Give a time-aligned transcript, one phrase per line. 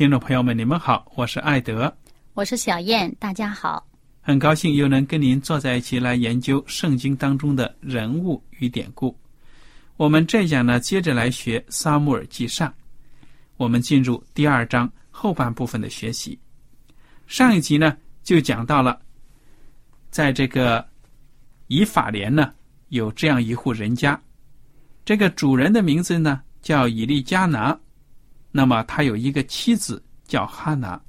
[0.00, 1.94] 听众朋友们，你们好，我是艾德，
[2.32, 3.86] 我是小燕，大家好。
[4.22, 9.14] 很高兴又能跟您坐在一起来研究圣经当中的人物与典故。
[9.98, 12.66] 我们这讲呢，接着来学《撒母耳记上》，
[13.58, 16.40] 我们进入第二章后半部分的学习。
[17.26, 18.98] 上一集呢，就讲到了，
[20.10, 20.82] 在这个
[21.66, 22.54] 以法莲呢，
[22.88, 24.18] 有这样一户人家，
[25.04, 27.78] 这个主人的名字呢叫以利加拿。
[28.52, 31.00] 那么他有一个妻子叫哈拿，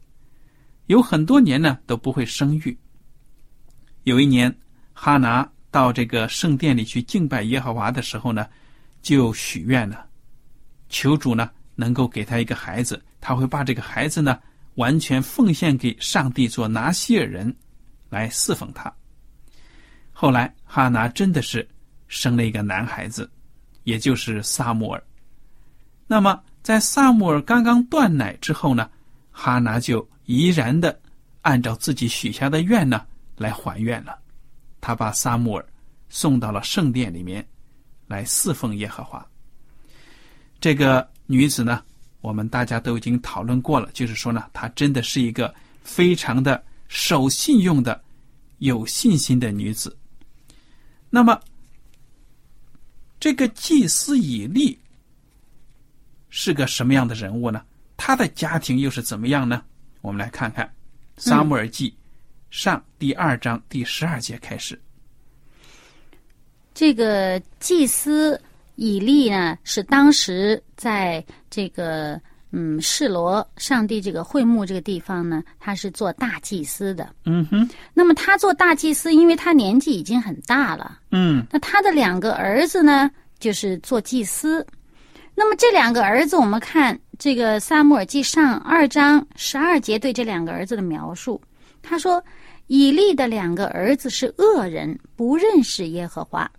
[0.86, 2.78] 有很多年呢都不会生育。
[4.04, 4.56] 有一年，
[4.94, 8.48] 哈拿到这个圣殿里去敬拜耶和华的时候呢，
[9.02, 10.06] 就许愿了，
[10.88, 14.40] 求主呢能够给他一个孩子，他会把这个孩子呢
[14.76, 17.56] 完全奉献给上帝做拿西尔人，
[18.10, 18.94] 来侍奉他。
[20.12, 21.68] 后来哈拿真的是
[22.08, 23.28] 生了一个男孩子，
[23.84, 25.04] 也就是撒母耳。
[26.06, 26.40] 那么。
[26.64, 28.90] 在萨姆尔刚刚断奶之后呢，
[29.32, 31.00] 哈拿就怡然的
[31.42, 33.06] 按照自己许下的愿呢
[33.36, 34.18] 来还愿了。
[34.80, 35.66] 他把萨姆尔
[36.10, 37.46] 送到了圣殿里面
[38.08, 39.26] 来侍奉耶和华。
[40.60, 41.84] 这个女子呢，
[42.22, 45.52] 我们大家都已经讨论过了，就是说呢，她真的是一个
[45.82, 48.00] 非常的守信用的、
[48.60, 49.98] 有信心的女子。
[51.10, 51.42] 那么，
[53.20, 54.78] 这个祭司以利。
[56.32, 57.62] 是个什么样的人物呢？
[57.98, 59.62] 他的家庭又是怎么样呢？
[60.02, 60.66] 我们来看看
[61.18, 61.90] 《撒母耳记》
[62.50, 64.80] 上第二章第十二节开始。
[66.74, 68.42] 这个祭司
[68.76, 72.20] 以利呢，是当时在这个
[72.52, 77.14] 嗯示罗上帝这个会幕这个地方呢，他是做大祭司的。
[77.26, 77.70] 嗯哼。
[77.94, 80.98] 那么他做大祭司，因为他年纪已经很大了。
[81.12, 81.46] 嗯。
[81.52, 84.66] 那他的两个儿子呢，就是做祭司。
[85.42, 91.42] 那么这两个儿子，我们看这个《萨母尔记上》二章十二节对这两个儿子的描述。
[91.82, 92.24] 他说
[92.68, 96.50] ：“以利的两个儿子是恶人，不认识耶和华。”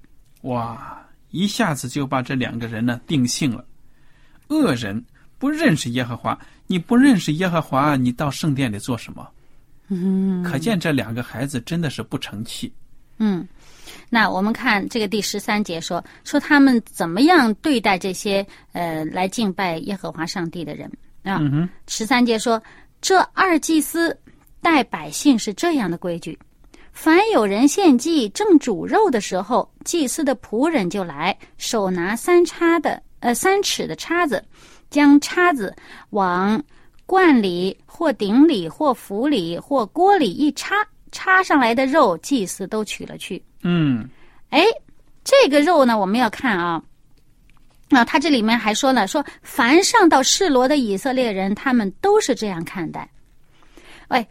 [0.43, 1.00] 哇！
[1.31, 3.65] 一下子就把这两个人呢定性了。
[4.48, 5.00] 恶人
[5.38, 9.25] 不认识耶和华，你不认识耶和华，你到圣殿里做什么？
[9.91, 12.72] 嗯，可见这两个孩子真的是不成器。
[13.19, 13.47] 嗯。
[14.15, 20.91] 那我们看这个第十三节说说他们怎么样对待这些呃来敬拜耶和华上帝的人
[21.23, 21.41] 啊？
[21.89, 22.62] 十三节说
[23.00, 24.15] 这二祭司
[24.61, 26.38] 待百姓是这样的规矩：
[26.93, 34.44] 凡有人献祭正煮肉的时候，祭司的仆人就来，手拿三叉的呃三尺的叉子，
[34.91, 35.75] 将叉子
[36.11, 36.62] 往
[37.06, 40.75] 罐里或鼎里或釜里或锅里一插，
[41.12, 43.41] 插上来的肉，祭司都取了去。
[43.62, 44.09] 嗯，
[44.50, 44.64] 哎，
[45.23, 46.82] 这个肉呢，我们要看啊。
[47.88, 53.09] 那他这里面还说了，说凡上到示罗的以色列人，他们都是这样看待。
[54.09, 54.26] 哎，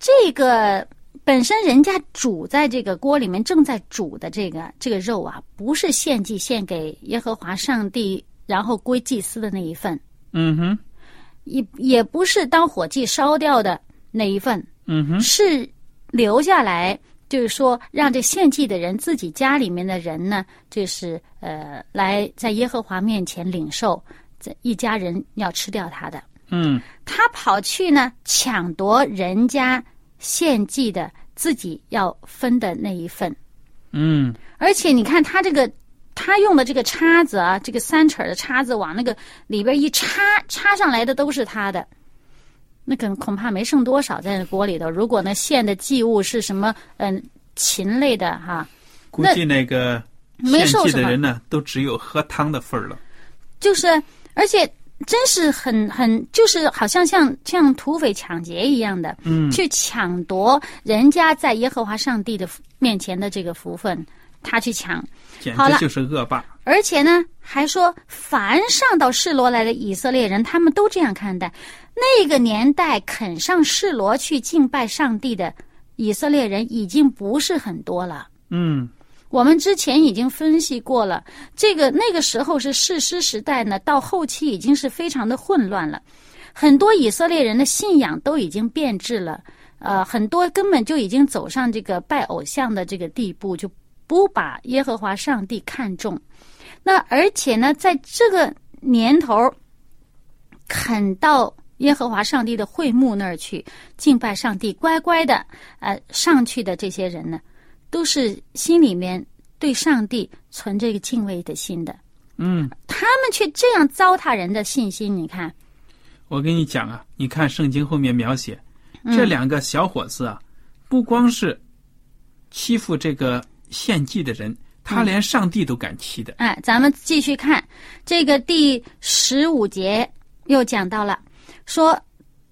[0.00, 0.86] 这个
[1.22, 9.98] 本身人家煮在这个锅里面正在煮的这个这个肉啊，不是献祭献给耶和华上帝，然后归祭司的那一份。
[10.32, 10.78] 嗯哼，
[11.44, 13.80] 也也不是当火祭烧掉的
[14.10, 14.60] 那一份。
[14.86, 15.68] 嗯哼，是
[16.14, 16.98] 留下来。
[17.26, 24.00] 就是说让这献祭的人自己家里面的人呢，就是呃来在耶和华面前领受，
[24.38, 26.22] 这一家人要吃掉他的。
[26.50, 29.82] 嗯他跑去呢抢夺人家
[30.18, 33.34] 献祭的自己要分的那一份，
[33.90, 35.68] 嗯而且你看他这个，
[36.14, 39.16] 他用的这个叉子啊，这个三齿儿的叉子往那个
[39.46, 41.84] 里边一插，插上来的都是他的，
[42.84, 44.90] 那可能恐怕没剩多少在那锅里头。
[44.90, 47.22] 如果那献的祭物是什么，嗯，
[47.56, 48.66] 禽类的哈，
[49.10, 50.02] 估计那个
[50.40, 52.98] 献没受什么祭的人呢，都只有喝汤的份儿了。
[53.60, 53.86] 就是
[54.34, 54.70] 而且
[55.06, 62.48] 真是很很，就是好像像像土匪抢劫一样的，嗯去抢夺人家在耶和华上帝的
[62.78, 64.04] 面前的这个福分，
[64.42, 65.02] 他去抢。
[65.40, 66.44] 简直就是恶霸。
[66.64, 71.52] 而且呢，还说凡上到示罗来的以色列人，他们都这样看待。
[71.94, 75.54] 那个年代肯上示罗去敬拜上帝的
[75.96, 78.26] 以色列人已经不是很多了。
[78.50, 78.88] 嗯
[79.30, 81.24] 我们之前已经分析过了，
[81.56, 86.00] 这个那个时候是士师时代呢，到后期已经是非常的混乱了，
[86.52, 89.42] 很多以色列人的信仰都已经变质了，
[89.80, 93.68] 呃，很多根本就已经走上这个拜偶像的这个地步，就
[94.06, 96.20] 不把耶和华上帝看重。
[96.82, 99.52] 那而且呢，在这个年头，
[100.68, 103.64] 肯到耶和华上帝的会幕那儿去
[103.96, 105.44] 敬拜上帝，乖乖的
[105.80, 107.40] 呃上去的这些人呢，
[107.90, 109.24] 都是心里面
[109.58, 111.96] 对上帝存这个敬畏的心的。
[112.36, 115.54] 嗯，他们却这样糟蹋人的信心，你看，
[116.28, 118.58] 我跟你讲啊，你看圣经后面描写
[119.04, 120.40] 嗯这两个小伙子啊，
[120.88, 121.58] 不光是
[122.50, 123.42] 欺负这个
[123.74, 126.32] 献祭的人，他连上帝都敢欺的。
[126.38, 127.62] 哎，咱们继续看
[128.06, 130.08] 这个第十五节，
[130.46, 131.18] 又讲到了，
[131.66, 132.00] 说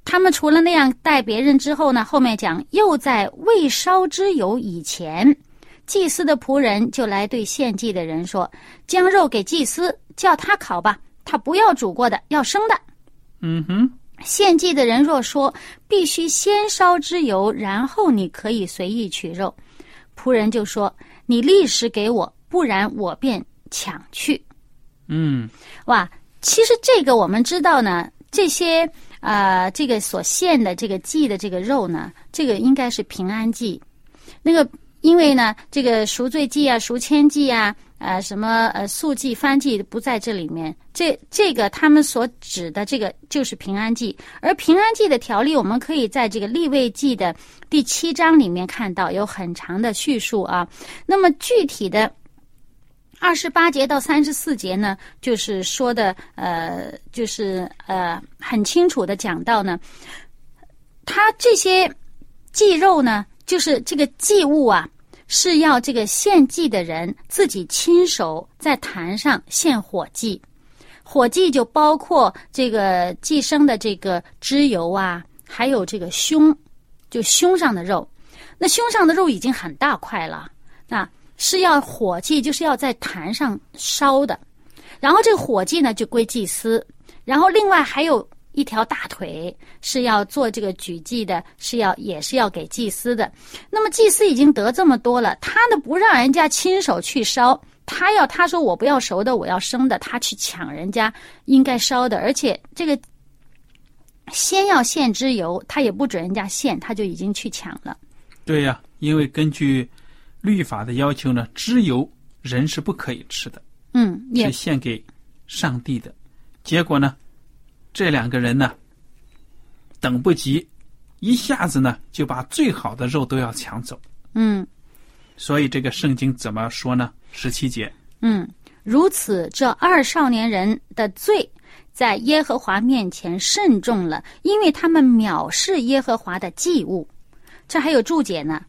[0.05, 5.35] 他们除了那样待别人之后呢，后面讲又在未烧之油以前，
[5.87, 8.51] 祭司的仆人就来对献祭的人说
[8.87, 12.75] ：“将肉给祭司，叫他烤吧，他不要煮过的，要生的。”
[13.41, 13.91] 嗯哼，
[14.25, 15.53] 献祭的人若说
[15.87, 19.55] 必须先烧之油，然后你可以随意取肉，
[20.23, 20.95] 仆人就说
[21.27, 24.41] ：“你立时给我，不然我便抢去。”
[25.09, 25.49] 嗯
[25.87, 26.09] 哇，
[26.41, 28.89] 其实这个我们知道呢，这些
[29.19, 33.83] 呃，这个所献的这个祭的这个肉呢，这个应该是平安祭。
[34.43, 34.69] 那个
[35.01, 40.75] 因为呢，这个赎罪祭啊、赎愆祭啊、呃什么呃素祭、燔祭不在这里面。
[40.93, 47.35] 这这个他们所指的这个就是平安祭，而平安祭的条例，我们可以在这个立位记的
[47.71, 50.69] 第七章里面看到，有很长的叙述啊。
[51.07, 52.13] 那么具体的。
[53.25, 59.79] 二十八节到三十四节呢，就是说的，呃，就是呃，很清楚的讲到呢，
[61.07, 61.89] 他这些
[62.53, 64.89] 祭肉呢，就是这个祭物啊，
[65.35, 70.39] 是要这个献祭的人自己亲手在坛上献火祭，
[71.03, 76.55] 火祭就包括这个祭牲的这个脂油啊，还有这个胸，
[77.09, 78.07] 就胸上的肉，
[78.59, 80.53] 那胸上的肉已经很大块了，
[80.87, 81.09] 那。
[81.39, 84.39] 是要火祭，就是要在坛上烧的，
[85.01, 86.87] 然后这个火祭呢就归祭司，
[87.25, 93.31] 然后另外还有一条大腿是要做这个举祭的，是要也是要给祭司的。
[93.71, 101.13] 那么祭司已经得这么多了，他呢不让人家亲手去烧，他要他说我不要熟的，我要生的，他去抢人家
[101.47, 102.99] 应该烧的，而且这个
[104.33, 107.97] 先要献之油，他也不准人家献，他就已经去抢了。
[108.45, 109.89] 对呀、因为根据
[110.41, 112.09] 律法的要求呢，脂油
[112.41, 113.63] 人是不可以吃的，
[113.95, 115.03] 嗯，也是献给
[115.47, 116.13] 上帝的。
[116.65, 117.17] 结果呢，
[117.93, 118.73] 这两个人呢，
[120.01, 120.67] 等不及，
[121.21, 124.01] 一下子呢就把最好的肉都要抢走。
[124.35, 124.67] 嗯。
[125.37, 127.11] 所以这个圣经怎么说呢？
[127.33, 128.49] 十七节，嗯，
[128.85, 131.51] 如此，这二少年人的罪
[131.93, 137.09] 在耶和华面前慎重了，因为他们藐视耶和华的祭物。
[137.67, 138.63] 这还有注解呢，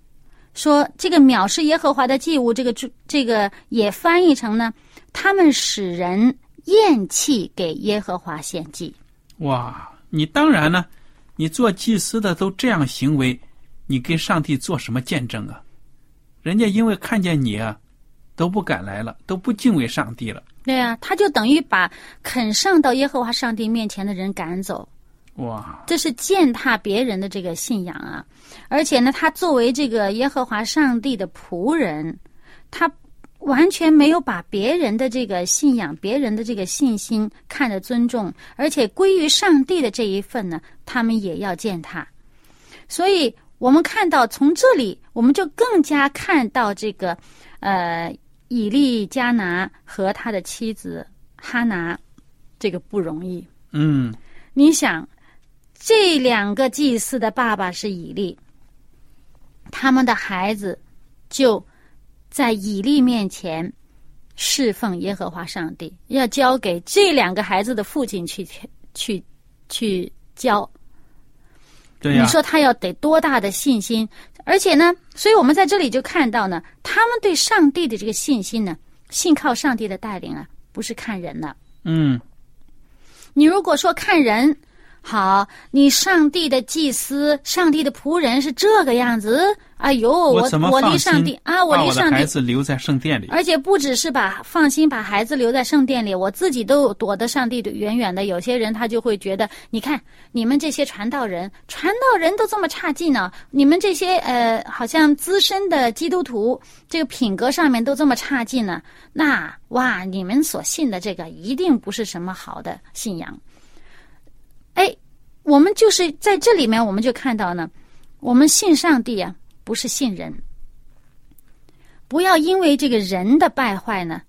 [0.53, 4.74] 说这个藐视耶和华的祭物，这个注这个也翻译成呢，
[5.12, 8.96] 他们使人厌弃给耶和华献祭。
[9.44, 9.90] 哇！
[10.10, 10.86] 你当然呢，
[11.36, 13.40] 你做祭司的都这样行为，
[13.88, 15.62] 你跟上帝做什么见证啊？
[16.42, 17.78] 人家因为看见你啊，
[18.36, 20.44] 都不敢来了，都不敬畏上帝了。
[20.64, 24.88] 对啊、他就等于把肯上到耶和华上帝面前的人赶走。
[25.36, 25.84] 哇！
[25.88, 28.24] 这是践踏别人的这个信仰啊！
[28.70, 32.18] 而且呢，他作为这个耶和华上帝的仆人，
[32.70, 32.90] 他
[33.44, 42.08] 完全没有把别人的这个信仰、别人的这个信心看得尊重，而且归于上帝的这一份呢，他们也要践踏。
[42.88, 47.18] 所以我们看到从这里，我们就更加看到这个，
[47.60, 48.16] 呃，
[48.48, 51.98] 以利加拿和他的妻子哈拿，
[52.60, 53.46] 这个不容易。
[53.72, 54.14] 嗯，
[54.54, 55.08] 你想，
[55.74, 58.38] 这两个祭司的爸爸是以利，
[59.72, 60.80] 他们的孩子
[61.30, 61.66] 就
[62.34, 63.72] 在以利面前
[64.36, 68.44] 侍奉耶和华上帝，要交给这两个孩子的父亲去
[68.96, 69.24] 去
[69.70, 70.68] 去教。
[72.00, 74.10] 对呀、你说他要得多大的信心？
[74.46, 78.75] 而且呢，所以我们在这里就看到呢，他们对上帝的这个信心呢，
[79.12, 81.56] 信靠上帝的带领啊，不是看人的。
[81.84, 82.20] 嗯，
[83.36, 84.58] 你如果说看人，
[85.06, 93.28] 好，你上帝的祭司、上帝的仆人是这个样子，哎呦，我我离上帝啊，我离上帝，子留在圣殿里？
[93.30, 98.26] 而且不只是把放心把孩子留在圣殿里，我自己都躲得上帝的远远的。
[98.26, 100.00] 有些人他就会觉得，你看
[100.32, 108.82] 你们这些传道人，传道人都这么差劲呢，你们这些呃好像资深的基督徒，这个品格上面都这么差劲呢，
[109.12, 113.38] 那哇，你们所信的这个一定不是什么好的信仰。
[115.44, 117.70] 哎，我们就是在这里面，我们就看到呢，
[118.20, 120.34] 我们信上帝啊，不是信人。
[122.08, 124.22] 不要因为这个人的败坏呢，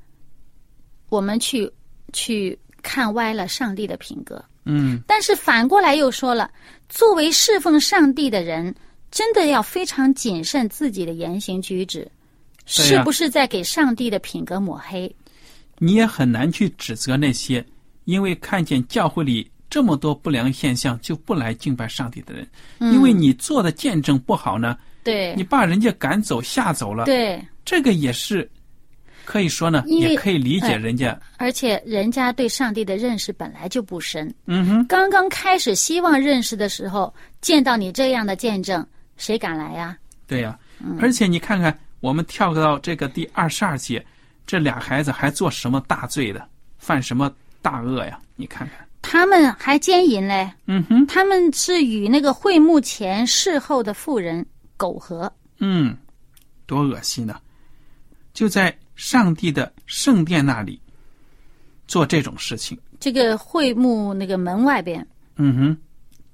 [1.08, 1.70] 我们去
[2.12, 4.42] 去看歪了上帝的品格。
[4.64, 6.50] 嗯，但是反过来又说了，
[6.88, 8.74] 作为侍奉上帝的人，
[9.10, 12.10] 真的要非常谨慎自己的言行举止，
[12.64, 15.14] 是不是在给上帝的品格抹黑？
[15.78, 17.62] 你也很难去指责那些
[18.04, 25.34] 因为看见教会里这么多不良现象就不来敬拜上帝的人，因为你做的见证不好呢，对。
[25.34, 28.48] 你把人家赶走吓走了，对，这个也是
[29.24, 31.20] 可以说呢，也可以理解哎人家。
[31.38, 40.96] 而且人家对上帝的认识本来就不深，嗯哼，刚刚开始希望认识的时候，见到你这样的见证，谁敢来呀、对呀、嗯。
[41.00, 44.06] 而且你看看，我们跳到这个第二十二节，
[44.46, 47.28] 这俩孩子还做什么大罪的，犯什么
[47.60, 48.16] 大恶呀？
[48.36, 54.44] 你看看，他们还奸淫嘞，嗯哼，他们是与那个会幕前事后的妇人
[54.78, 55.30] 苟合。
[55.58, 55.94] 嗯，
[56.64, 57.38] 多恶心呢！
[58.32, 60.80] 就在上帝的圣殿那里
[61.86, 65.06] 做这种事情，这个会幕那个门外边，
[65.36, 65.76] 嗯哼，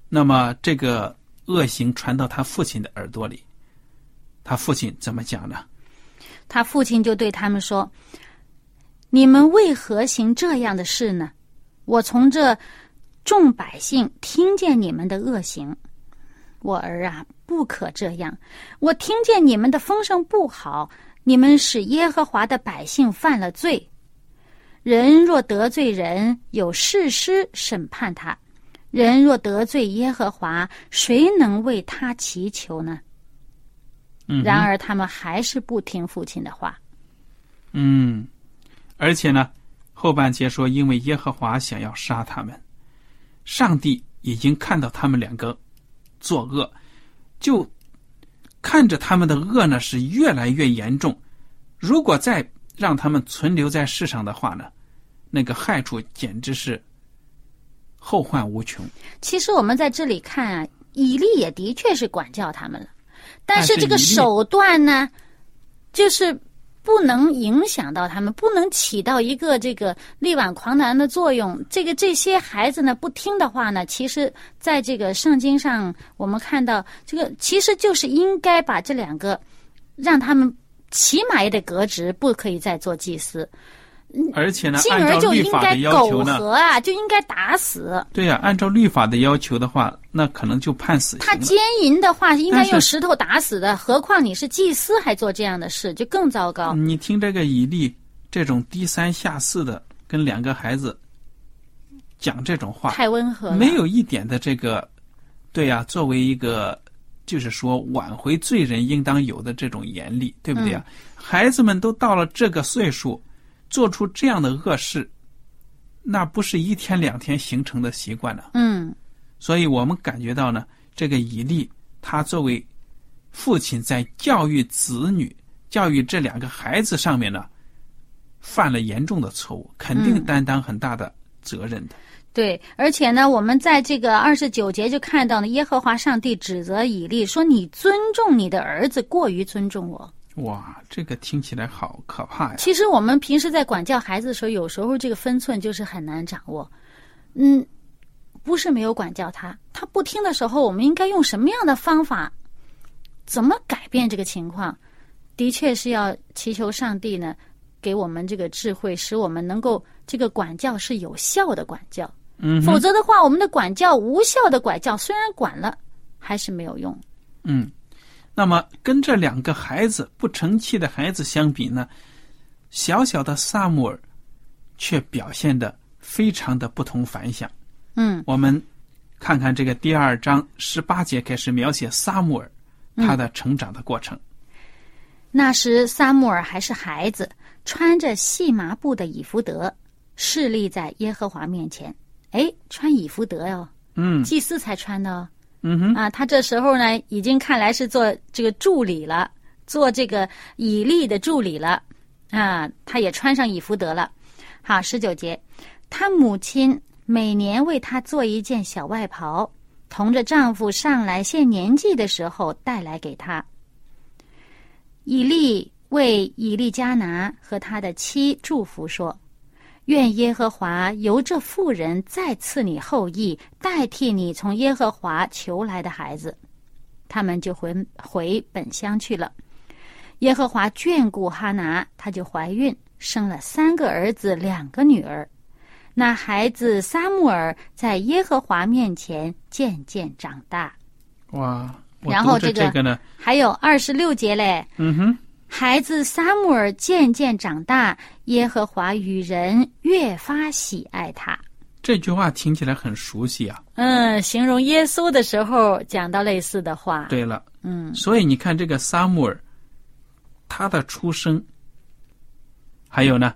[0.09, 1.15] 那么这个
[1.47, 3.43] 恶行传到他父亲的耳朵里，
[4.45, 5.65] 他父亲怎么讲呢？
[6.49, 7.91] 他父亲就对他们说
[9.11, 11.33] ：“你们为何行这样的事呢？
[11.85, 12.57] 我从这
[13.25, 15.75] 众百姓听见你们的恶行，
[16.61, 18.37] 我儿啊，不可这样。
[18.79, 20.89] 我听见你们的风声不好，
[21.25, 23.89] 你们使耶和华的百姓犯了罪。
[24.83, 28.35] 人若得罪人，有事师审判他；
[28.91, 32.99] 人若得罪耶和华，谁能为他祈求呢？”
[34.27, 36.79] 嗯，然而他们还是不听父亲的话。
[37.73, 38.27] 嗯，
[38.97, 39.51] 而且呢，
[40.03, 42.59] 后半节说，因为耶和华想要杀他们，
[43.45, 45.55] 上帝已经看到他们两个
[46.21, 46.73] 作恶，
[47.39, 47.71] 就
[48.63, 51.15] 看着他们的恶呢是越来越严重。
[51.79, 52.43] 如果再
[52.79, 54.73] 让他们存留在世上的话呢，
[55.29, 56.83] 那个害处简直是
[57.99, 58.83] 后患无穷。
[59.21, 62.89] 其实我们在这里看啊，以利也的确是管教他们了，
[63.45, 65.07] 但是这个手段呢，
[65.93, 66.33] 就是
[66.91, 71.57] 不能影响到他们，不能起到一个这个力挽狂澜的作用。
[71.71, 79.41] 这个这些孩子呢不听的话呢，其实在这个圣经上，我们看到这个其实就是应该把这两个
[79.95, 80.53] 让他们
[80.91, 83.49] 起码也得革职，不可以再做祭司，
[84.35, 88.05] 而且呢，进而就应该苟，合啊，就应该打死。
[88.13, 91.21] 对呀、按照律法的要求的话，那可能就判死刑。
[91.21, 96.75] 他奸淫的话，应该用石头打死的，何况你是祭司还做这样的事，就更糟糕。
[96.75, 97.95] 你听这个以利
[98.31, 100.99] 这种低三下四的跟两个孩子
[102.19, 104.89] 讲这种话，太温和了，没有一点的这个，
[105.53, 106.77] 对呀、作为一个
[107.27, 113.23] 就是说挽回罪人应当有的这种严厉，对不对呀、孩子们都到了这个岁数，
[113.71, 115.09] 做出这样的恶事，
[116.03, 118.51] 那不是一天两天形成的习惯了。
[118.55, 118.95] 嗯，
[119.39, 121.71] 所以我们感觉到呢，这个以利
[122.03, 122.67] 他作为
[123.31, 125.35] 父亲在教育子女、
[125.69, 127.47] 教育这两个孩子上面呢，
[128.41, 131.95] 犯了严重的错误，肯定嗯担当很大的责任的。
[132.33, 140.15] 对，而且呢，我们在这个二十九节就看到呢，耶和华上帝指责以利说：“你尊重你的儿子，过于尊重我。
[140.43, 142.57] 哇，这个听起来好可怕”呀！
[142.59, 146.71] 其实我们平时在管教孩子的时候，有时候这个分寸就是很难掌握。
[147.35, 147.65] 嗯，
[148.43, 152.33] 不是没有管教他，他不听的时候，我们应该用什么样的方法
[153.27, 154.77] 怎么改变这个情况？
[155.37, 157.35] 的确是要祈求上帝呢，
[157.81, 162.13] 给我们这个智慧，使我们能够这个管教是有效的管教。
[162.39, 165.77] 嗯，否则的话，我们的管教无效的管教，虽然管了，
[166.19, 166.99] 还是没有用。
[167.45, 167.71] 嗯，
[168.41, 171.87] 那么跟这两个孩子不成器的孩子相比呢，
[172.71, 174.01] 小小的萨姆尔
[174.79, 177.51] 却表现的非常的不同凡响。
[177.97, 178.51] 嗯我们
[179.19, 182.51] 看看这个第二章十八节开始描写撒母耳
[182.97, 184.19] 他的成长的过程。
[185.31, 187.31] 那时撒母耳还是孩子，
[187.67, 189.71] 穿着细麻布的以弗德，
[190.17, 191.95] 侍立在耶和华面前。
[192.31, 195.29] 哎，穿以弗德哟、嗯祭司才穿的哦。
[195.63, 199.31] 嗯哼，啊，他这时候呢，已经看来是做这个助理了，
[199.67, 201.83] 做这个以利的助理了。
[202.31, 204.11] 啊，他也穿上以弗德了。
[204.63, 205.41] 好，十九节，
[205.91, 209.51] 他母亲每年为他做一件小外袍，
[209.89, 213.45] 同着丈夫上来献年纪的时候带来给他。
[215.05, 219.19] 以利为以利加拿和他的妻祝福说
[219.87, 226.37] ：“愿耶和华由这妇人再赐你后裔，代替你从耶和华求来的孩子。”
[227.09, 229.33] 他们就回回本乡去了。
[230.21, 235.29] 耶和华眷顾哈拿，她就怀孕，生了三个儿子，两个女儿。
[235.93, 240.73] 那孩子撒母耳在耶和华面前渐渐长大。
[241.33, 241.75] 哇！
[242.03, 245.19] 然后这个还有二十六节嘞，嗯哼，
[245.53, 251.37] 孩子撒母耳渐渐长大，耶和华与人越发喜爱他。
[251.83, 253.61] 这句话听起来很熟悉啊。
[253.75, 257.07] 嗯，形容耶稣的时候讲到类似的话。
[257.09, 259.39] 对了，嗯所以你看这个撒母耳，
[260.49, 261.45] 他的出生，
[262.89, 263.35] 还有呢，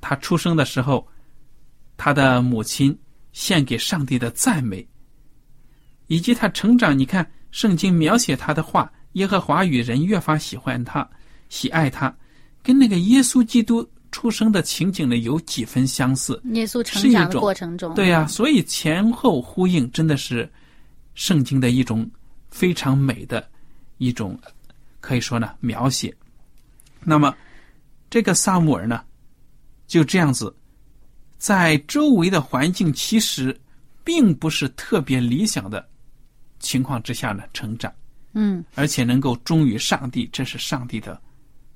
[0.00, 1.06] 他出生的时候，
[1.96, 2.96] 他的母亲
[3.32, 4.86] 献给上帝的赞美，
[6.06, 11.06] 以及他成长，你看圣经描写他的话，耶和华与人越发喜欢他，
[11.52, 12.12] 喜爱他，
[12.62, 16.40] 跟那个耶稣基督出生的情景呢有几分相似。
[16.54, 20.50] 耶稣成是一长过程中，对呀、所以前后呼应真的是
[21.14, 22.10] 圣经的一种
[22.50, 23.46] 非常美的
[23.98, 24.36] 一种，
[25.00, 26.12] 可以说呢描写。
[27.04, 27.36] 那么
[28.08, 29.04] 这个萨姆尔呢，
[29.86, 30.56] 就这样子，
[31.36, 33.54] 在周围的环境其实
[34.02, 35.86] 并不是特别理想的
[36.60, 37.92] 情况之下呢成长，
[38.32, 41.20] 嗯，而且能够忠于上帝，这是上帝的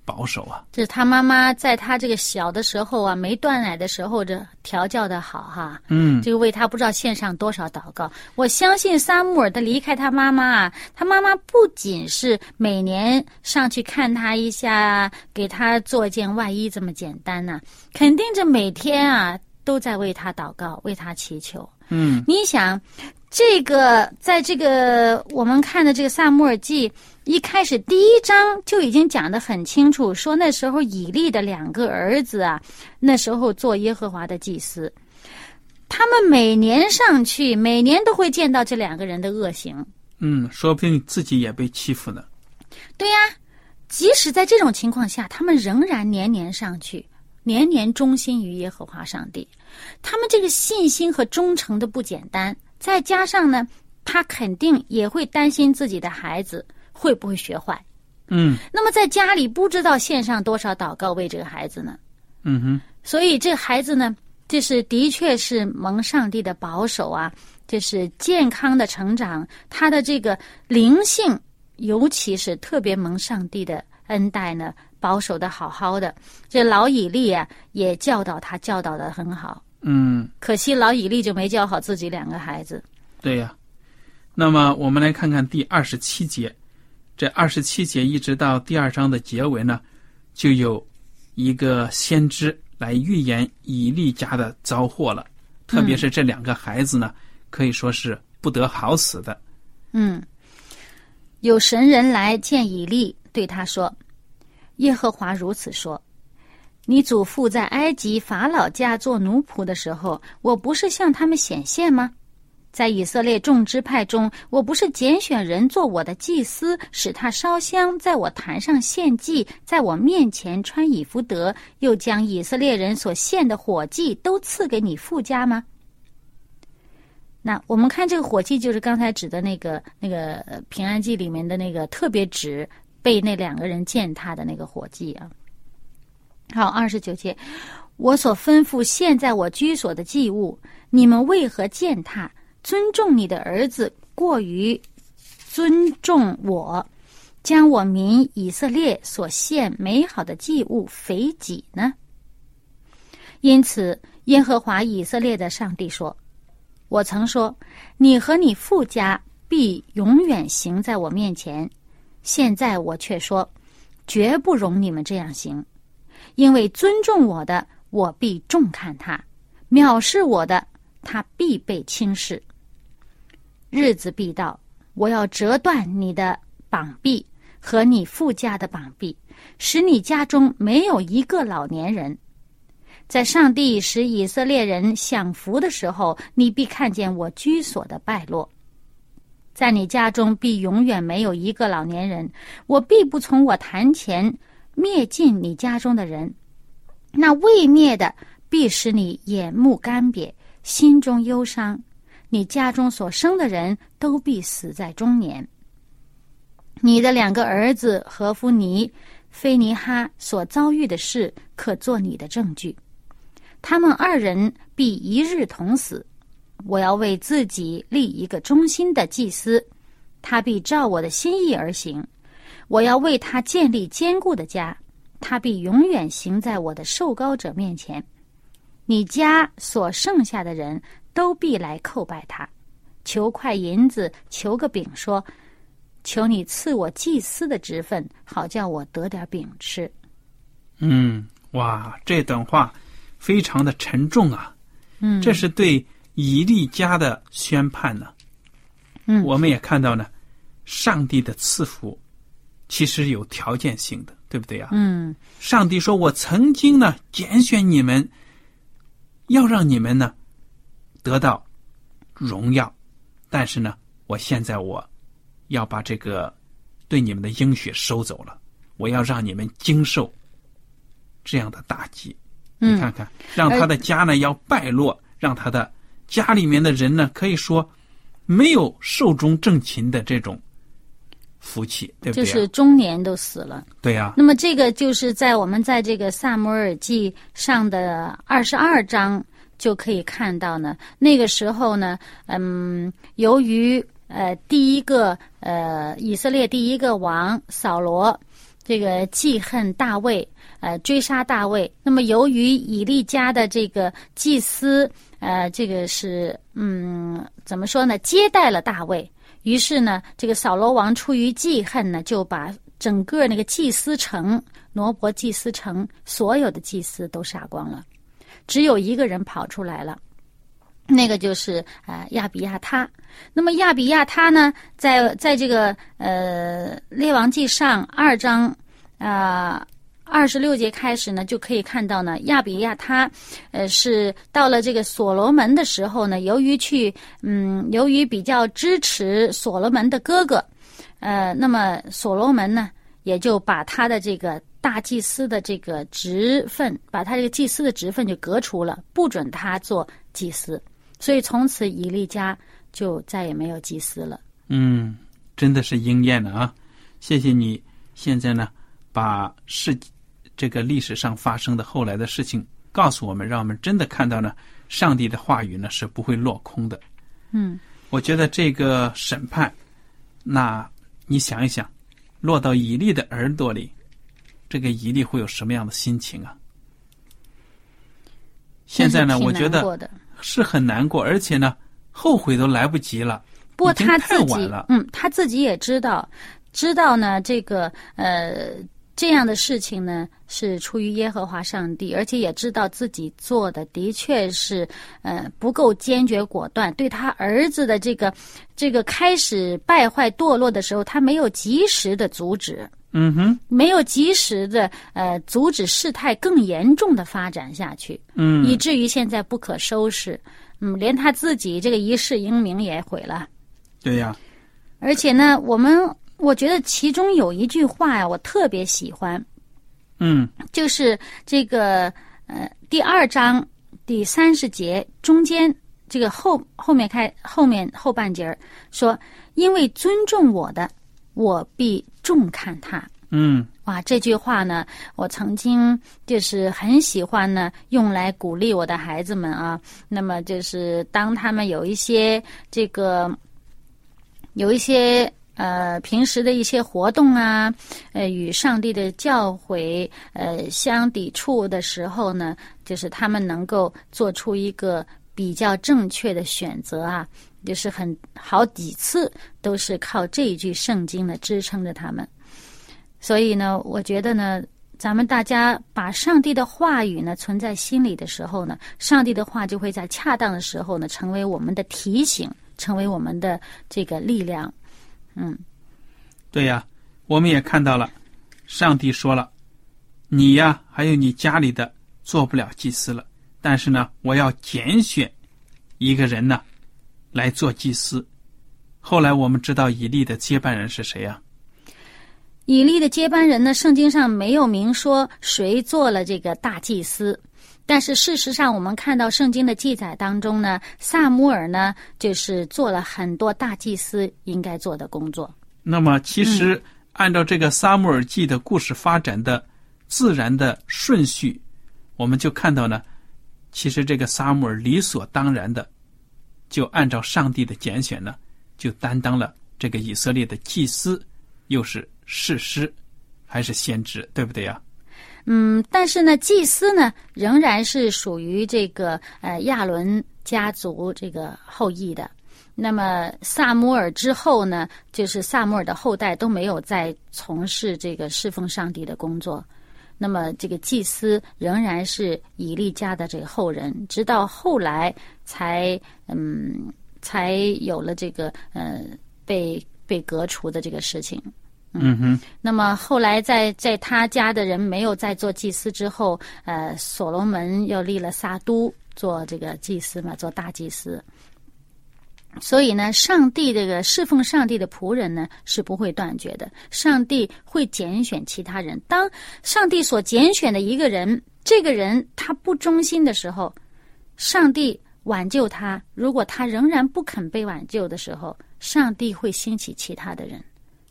[0.07, 0.65] 保守啊。
[0.73, 5.79] 这是他妈妈在他这个小的时候啊，没断奶的时候，这调教的好哈。
[5.89, 8.11] 嗯，这个为他不知道献上多少祷告。
[8.37, 17.61] 我相信撒母耳的离开他妈妈啊，他妈妈不仅是每年上去看他一下，给他做一件外衣这么简单呐、
[17.93, 21.69] 肯定这每天啊都在为他祷告，为他祈求。
[21.89, 22.81] 嗯，你想，
[23.31, 26.89] 这个在这个我们看的这个《萨穆尔记》
[27.27, 32.63] 一开始第一章就已经讲得很清楚，说那时候以利的两个儿子啊，
[33.01, 34.93] 那时候做耶和华的祭司，
[35.89, 39.85] 他们每年上去，每年都会见到这两个人的恶行。
[40.21, 42.23] 嗯，说不定自己也被欺负呢。
[42.97, 43.17] 对呀，
[43.89, 47.05] 即使在这种情况下，他们仍然年年上去，
[47.43, 49.47] 年年忠心于耶和华上帝。
[50.01, 53.67] 他们这个信心和忠诚的不简单，再加上呢，
[54.05, 56.65] 他肯定也会担心自己的孩子
[56.97, 57.81] 会不会学坏。
[58.29, 61.97] 嗯那么在家里不知道献上多少祷告为这个孩子呢？
[62.43, 64.17] 嗯哼，所以这个孩子呢，
[64.49, 67.33] 就是的确是蒙上帝的保守啊，
[67.69, 70.37] 就是健康的成长，他的这个
[70.69, 71.39] 灵性，
[71.77, 76.15] 尤其是特别蒙上帝的恩待呢，保守的好好的。
[76.49, 79.63] 这老以利啊，也教导他，教导的很好。
[79.83, 80.29] 嗯。
[80.39, 82.83] 可惜老以利就没教好自己两个孩子。
[83.21, 83.55] 对呀，
[84.35, 86.55] 那么我们来看看第二十七节，
[87.17, 89.81] 这二十七节一直到第二章的结尾呢，
[90.35, 90.87] 就有
[91.35, 95.27] 一个先知来预言以利家的遭祸了，
[95.67, 97.15] 特别是这两个孩子呢，
[97.49, 99.41] 可以说是不得好死的。
[99.93, 100.23] 嗯，
[101.41, 103.91] 有神人来见以利，对他说
[104.77, 106.01] ：“耶和华如此说：
[106.85, 112.13] 你祖父在埃及法老家做奴仆的时候，我不是向他们显现吗？
[112.77, 125.65] 在以色列众支派中，我不是拣选人做我的祭司，使他烧香，在我坛上献祭，在我面前穿以弗得，又将以色列人所献的火祭都赐给你富家吗？”
[127.41, 132.69] 那我们看这个火祭，就是刚才指的那个那个平安祭里面的那个特别指
[133.01, 135.31] 被那两个人践踏的那个火祭啊。
[136.55, 137.35] 好，二十九节，
[137.97, 140.59] 我所吩咐现在我居所的祭物，
[140.91, 142.31] 你们为何践踏？
[142.67, 144.81] 尊重你的儿子过于
[145.49, 146.85] 尊重我，
[147.45, 151.95] 将我民以色列所献美好的祭物肥己呢？
[153.41, 156.17] 因此，耶和华以色列的上帝说
[156.91, 157.57] ：“我曾说，
[157.99, 161.71] 你和你父家必永远行在我面前。
[162.25, 163.49] 现在我却说，
[164.09, 165.65] 绝不容你们这样行，
[166.35, 169.17] 因为尊重我的，我必重看他；
[169.71, 170.67] 藐视我的，
[171.03, 172.43] 他必被轻视。
[173.77, 174.59] 日子必到，
[174.95, 177.25] 我要折断你的膀臂。”
[177.59, 179.17] 和你父家的膀臂，
[179.59, 182.17] 使你家中没有一个老年人。
[183.09, 188.49] 在上帝使以色列人享福的时候，你必看见我居所的败落。
[189.53, 192.31] 在你家中必永远没有一个老年人，
[192.69, 194.33] 我必不从我坛前
[194.77, 196.33] 灭尽你家中的人。
[197.11, 198.15] 那未灭的
[198.49, 201.83] 必使你眼目干瘪，心中忧伤。
[202.29, 205.47] 你家中所生的人都必死在中年。
[206.81, 208.91] 你的两个儿子何夫尼、
[209.31, 212.77] 菲尼哈所遭遇的事，可做你的证据。
[213.63, 216.05] 他们二人必一日同死。
[216.65, 219.65] 我要为自己立一个忠心的祭司，
[220.21, 222.05] 他必照我的心意而行。
[222.69, 224.77] 我要为他建立坚固的家，
[225.21, 228.05] 他必永远行在我的受膏者面前。
[228.85, 230.81] 你家所剩下的人
[231.17, 232.47] 都必来叩拜他，
[233.03, 235.25] 求块银子，求个饼，说。
[236.05, 239.91] 求你赐我祭司的职分，好叫我得点饼吃。
[240.79, 242.73] 嗯，哇，这段话
[243.19, 244.55] 非常的沉重啊。
[245.01, 248.07] 嗯，这是对以利家的宣判呢。
[249.07, 250.07] 嗯，我们也看到呢，
[250.65, 251.99] 上帝的赐福
[252.69, 254.69] 其实有条件性的，对不对啊？
[254.71, 258.09] 嗯，上帝说：“我曾经呢拣选你们，
[259.27, 260.15] 要让你们呢
[261.07, 261.43] 得到
[262.13, 262.75] 荣耀，
[263.31, 263.75] 但是呢，
[264.09, 264.85] 我现在我。”
[265.51, 266.35] 要把这个
[266.89, 268.37] 对你们的应许收走了，
[268.79, 270.13] 我要让你们经受
[271.23, 272.17] 这样的打击。
[272.59, 275.73] 你看看，让他的家呢要败落，让他的
[276.09, 277.71] 家里面的人呢可以说
[278.25, 280.37] 没有寿终正寝的这种
[281.39, 282.25] 福气，对不对？
[282.25, 283.65] 就是中年都死了。
[283.81, 284.15] 对呀。
[284.17, 289.25] 那么这个就是在我们在这个萨摩尔记上的二十二章
[289.59, 290.77] 就可以看到呢。
[290.99, 293.85] 那个时候呢，嗯，由于。
[294.09, 298.17] 呃，第一个呃，以色列第一个王扫罗，
[298.63, 300.27] 这个记恨大卫，
[300.61, 301.69] 呃，追杀大卫。
[301.83, 304.89] 那么，由于以利家的这个祭司，
[305.19, 307.99] 呃，这个是嗯，怎么说呢？
[307.99, 309.11] 接待了大卫，
[309.43, 314.41] 于是呢，这个扫罗王出于记恨呢，就把整个那个祭司城
[314.73, 317.83] 挪伯祭司城所有的祭司都杀光了，
[318.47, 319.99] 只有一个人跑出来了。
[320.89, 322.89] 那个就是呃亚比亚他，
[323.33, 328.55] 那么亚比亚他呢，在在这个呃列王记上二章
[328.99, 329.67] 啊
[330.05, 333.11] 二十六节开始呢，就可以看到呢亚比亚他
[333.51, 340.45] 呃是到了这个所罗门的时候呢，由于去嗯由于比较支持所罗门的哥哥，
[341.01, 342.71] 呃那么所罗门呢
[343.03, 350.61] 也就把他的这个大祭司的这个职分，把他这个祭司的职分就革除了，不准他做祭司。
[350.99, 352.37] 所以从此以利家
[352.73, 354.21] 就再也没有祭司了。
[354.49, 354.99] 嗯，
[355.37, 356.55] 真的是应验了啊！
[356.99, 357.63] 谢谢你，
[357.95, 358.49] 现在呢
[358.91, 359.79] 把事
[360.37, 364.35] 这个历史上发生的后来的事情告诉我们，让我们真的看到呢，
[364.69, 366.81] 上帝的话语呢是不会落空的。
[367.31, 369.55] 嗯，我觉得这个审判，
[370.25, 370.69] 那
[371.07, 371.71] 你想一想，
[372.21, 373.71] 落到以利的耳朵里，
[374.49, 376.37] 这个伊利会有什么样的心情啊？
[378.67, 379.91] 现在呢，我觉得。
[380.23, 381.55] 是很难过，而且呢，
[381.91, 383.23] 后悔都来不及了。
[383.55, 386.09] 不过他自己，嗯，他自己也知道，
[386.55, 388.53] 知道呢，这个呃，
[388.97, 394.67] 这样的事情呢是出于耶和华上帝，而且也知道自己做的的确是
[395.03, 396.73] 呃不够坚决果断。
[396.75, 398.13] 对他儿子的这个
[398.57, 402.69] 这个开始败坏堕落的时候，他没有及时的阻止。
[402.99, 410.19] 嗯哼，没有及时的呃阻止事态更严重的发展下去，嗯，以至于现在不可收拾，
[410.61, 413.29] 嗯，连他自己这个一世英名也毁了。
[413.83, 414.17] 对呀，
[414.79, 415.79] 而且呢，我们
[416.17, 419.23] 我觉得其中有一句话呀，我特别喜欢，
[420.01, 421.93] 嗯，就是这个
[422.27, 423.47] 呃第二章
[423.85, 425.55] 第三十节中间
[425.87, 428.39] 这个后后面开后面后半截儿
[428.71, 428.99] 说，
[429.35, 430.67] 因为尊重我的。
[431.17, 432.81] 我必重看他。
[433.11, 434.65] 嗯，哇，这句话呢，
[434.95, 439.61] 我曾经就是很喜欢呢，用来鼓励我的孩子们啊。
[439.89, 443.11] 那么就是当他们有一些这个，
[444.35, 447.53] 有一些呃平时的一些活动啊，
[447.93, 457.07] 呃与上帝的教诲呃相抵触的时候呢，就是他们能够做出一个比较正确的选择啊，
[457.47, 462.07] 就是很好几次都是靠这一句圣经呢支撑着他们。
[463.01, 464.43] 所以呢，我觉得呢。
[464.79, 474.53] 咱们大家把上帝的话语呢存在心里的时候呢，上帝的话就会在恰当的时候呢成为我们的提醒，成为我们的这个力量。
[475.15, 475.35] 嗯，
[476.31, 476.63] 对呀，
[477.07, 477.91] 我们也看到了，
[478.47, 479.31] 上帝说了，
[480.09, 481.73] 你呀，还有你家里的
[482.05, 483.03] 做不了祭司了，
[483.41, 485.11] 但是呢，我要拣选
[485.79, 486.43] 一个人呢
[487.17, 488.07] 来做祭司。
[488.79, 491.21] 后来我们知道以利的接班人是谁呀？
[492.45, 493.53] 以利的接班人呢？
[493.53, 497.19] 圣经上没有明说谁做了这个大祭司，
[497.67, 505.29] 但是事实上，我们看到圣经的记载当中呢，萨姆尔呢就是做了很多大祭司应该做的工作。
[505.65, 509.45] 那么，其实按照这个萨姆尔记的故事发展的
[509.89, 511.43] 自然的顺序，
[511.97, 512.81] 我们就看到呢，
[513.51, 515.69] 其实这个萨姆尔理所当然的
[516.49, 518.15] 就按照上帝的拣选呢，
[518.57, 521.01] 就担当了这个以色列的祭司，
[521.49, 521.89] 又是。
[522.09, 522.73] 事师
[523.25, 524.63] 还是先知，对不对呀？
[525.25, 532.09] 嗯，但是呢，祭司呢仍然是属于这个呃亚伦家族这个后裔的。
[532.55, 539.45] 那么萨摩尔之后呢，就是萨摩尔的后代都没有再从事这个侍奉上帝的工作。
[539.99, 544.95] 那么这个祭司仍然是以利家的这个后人，直到后来
[545.27, 548.81] 才嗯才有了这个呃
[549.27, 551.23] 被被革除的这个事情。
[551.79, 561.05] 嗯哼，那么后来在在他家的人没有再做祭司之后，呃，所罗门又立了撒都做这个祭司嘛，做大祭司。
[562.41, 568.81] 所以呢，上帝这个侍奉上帝的仆人呢是不会断绝的，上帝会拣选其他人。
[568.89, 569.11] 当
[569.43, 573.55] 上帝所拣选的一个人，这个人他不忠心的时候，
[574.17, 580.43] 上帝挽救他；如果他仍然不肯被挽救的时候，上帝会兴起其他的人。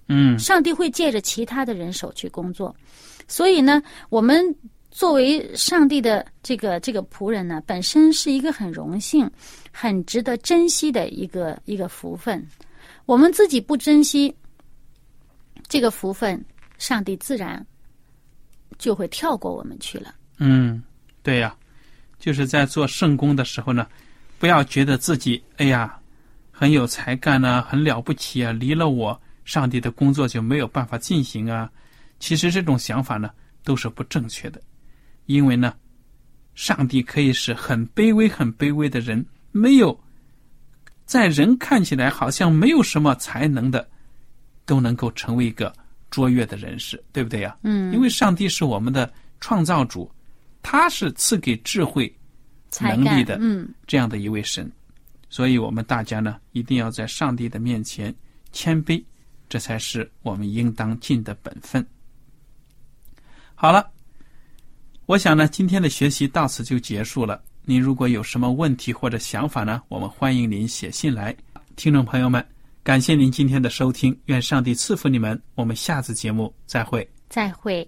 [0.08, 2.74] 嗯，上帝会借着其他的人手去工作，
[3.28, 4.56] 所以呢，我们
[4.90, 9.30] 作为上帝的这个这个仆人呢，本身是一个很荣幸、
[9.72, 12.46] 很值得珍惜的一个一个福分。
[13.06, 14.34] 我们自己不珍惜
[15.68, 16.44] 这个福分，
[16.78, 17.66] 上帝自然
[18.78, 20.16] 就会跳过我们去了。
[20.38, 20.82] 嗯，
[21.24, 21.56] 对呀，
[22.20, 23.88] 就是在做圣功的时候呢，
[24.40, 25.98] 不要觉得自己哎呀
[26.52, 29.20] 很有才干呢，很了不起啊，离了我。
[29.46, 31.70] 上帝的工作就没有办法进行啊！
[32.20, 33.30] 其实这种想法呢
[33.64, 34.60] 都是不正确的，
[35.28, 35.72] 因为呢，
[36.56, 39.96] 上帝可以使很卑微、很卑微的人，没有
[41.06, 43.88] 在人看起来好像没有什么才能的，
[44.66, 45.72] 都能够成为一个
[46.10, 47.56] 卓越的人士，对不对呀？
[47.62, 47.94] 嗯。
[47.94, 50.12] 因为上帝是我们的创造主，
[50.64, 52.12] 他是赐给智慧、
[52.82, 54.72] 能力的，嗯，这样的一位神，
[55.30, 58.14] 所以我们大家呢一定要在上帝的面前
[58.52, 59.04] 谦卑。
[59.48, 61.86] 这才是我们应当尽的本分。
[63.54, 63.88] 好了，
[65.06, 67.42] 我想呢，今天的学习到此就结束了。
[67.64, 71.36] 您如果有什么问题或者想法呢，我们欢迎您写信来。
[71.76, 72.44] 听众朋友们，
[72.84, 75.40] 感谢您今天的收听，愿上帝赐福你们。
[75.54, 77.08] 我们下次节目再会。
[77.30, 77.88] 再会。